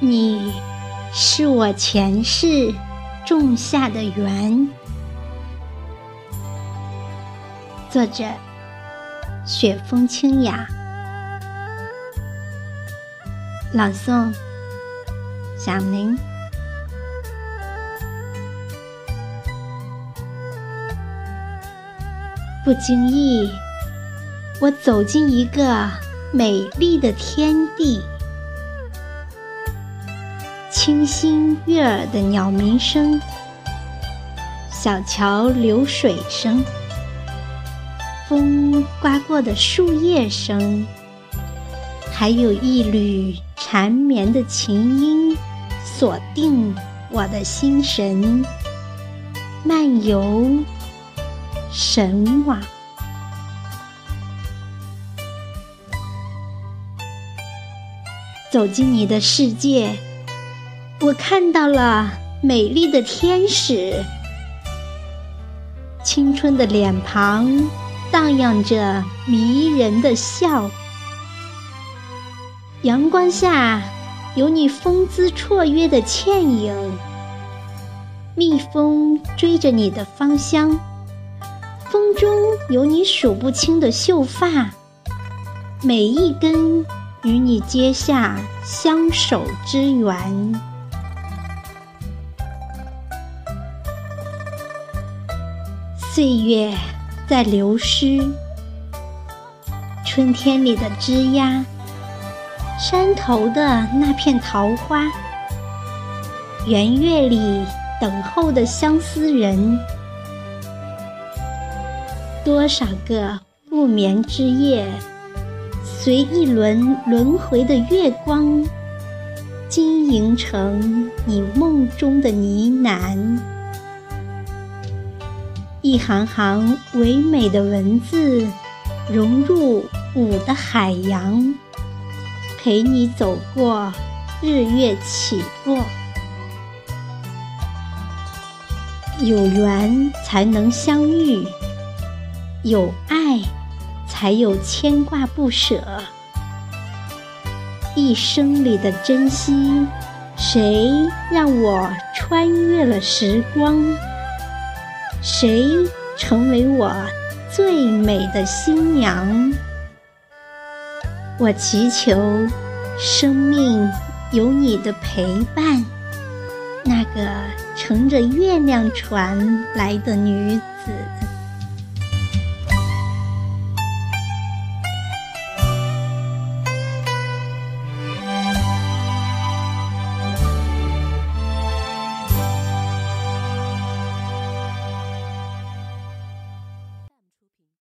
[0.00, 0.52] 你
[1.12, 2.72] 是我前世
[3.24, 4.68] 种下的缘。
[7.88, 8.24] 作者：
[9.46, 10.66] 雪风清雅，
[13.72, 14.34] 朗诵：
[15.64, 16.14] 小宁。
[22.62, 23.50] 不经意，
[24.60, 25.88] 我走进一个
[26.34, 28.02] 美丽的天地。
[30.70, 33.18] 清新悦耳的鸟鸣声，
[34.70, 36.62] 小桥流水声，
[38.28, 40.86] 风刮过的树叶声，
[42.12, 45.36] 还有一缕缠绵的琴音，
[45.96, 46.74] 锁定
[47.08, 48.44] 我的心神，
[49.62, 50.50] 漫游
[51.70, 52.60] 神往，
[58.50, 59.96] 走进你的世界。
[61.00, 62.10] 我看到了
[62.42, 64.04] 美丽的天使，
[66.02, 67.48] 青春的脸庞
[68.10, 70.68] 荡漾着迷人的笑。
[72.82, 73.80] 阳光下
[74.36, 76.98] 有你风姿绰约的倩影，
[78.34, 80.76] 蜜蜂追着你的芳香，
[81.88, 82.28] 风中
[82.68, 84.72] 有你数不清的秀发，
[85.82, 86.84] 每一根
[87.22, 90.60] 与你结下相守之缘。
[96.12, 96.76] 岁月
[97.28, 98.20] 在流失，
[100.04, 101.64] 春天里的枝桠，
[102.76, 105.04] 山头的那片桃花，
[106.66, 107.64] 圆月里
[108.00, 109.78] 等候的相思人，
[112.44, 113.38] 多少个
[113.70, 114.84] 不眠之夜，
[115.84, 118.62] 随一轮轮回的月光，
[119.68, 123.38] 晶莹成你梦中的呢喃。
[125.80, 128.44] 一行行唯美的文字，
[129.12, 131.54] 融入舞的海洋，
[132.64, 133.92] 陪你走过
[134.40, 135.84] 日月起落。
[139.20, 141.46] 有缘才能相遇，
[142.62, 143.38] 有爱
[144.08, 145.78] 才有牵挂不舍。
[147.94, 149.86] 一生里的珍惜，
[150.34, 150.90] 谁
[151.30, 153.76] 让我穿越了时光？
[155.20, 155.68] 谁
[156.16, 156.90] 成为我
[157.52, 159.52] 最美的新娘？
[161.36, 162.46] 我祈求
[162.96, 163.90] 生命
[164.32, 165.84] 有你的陪伴，
[166.84, 167.28] 那个
[167.74, 170.92] 乘着月亮船来的女子。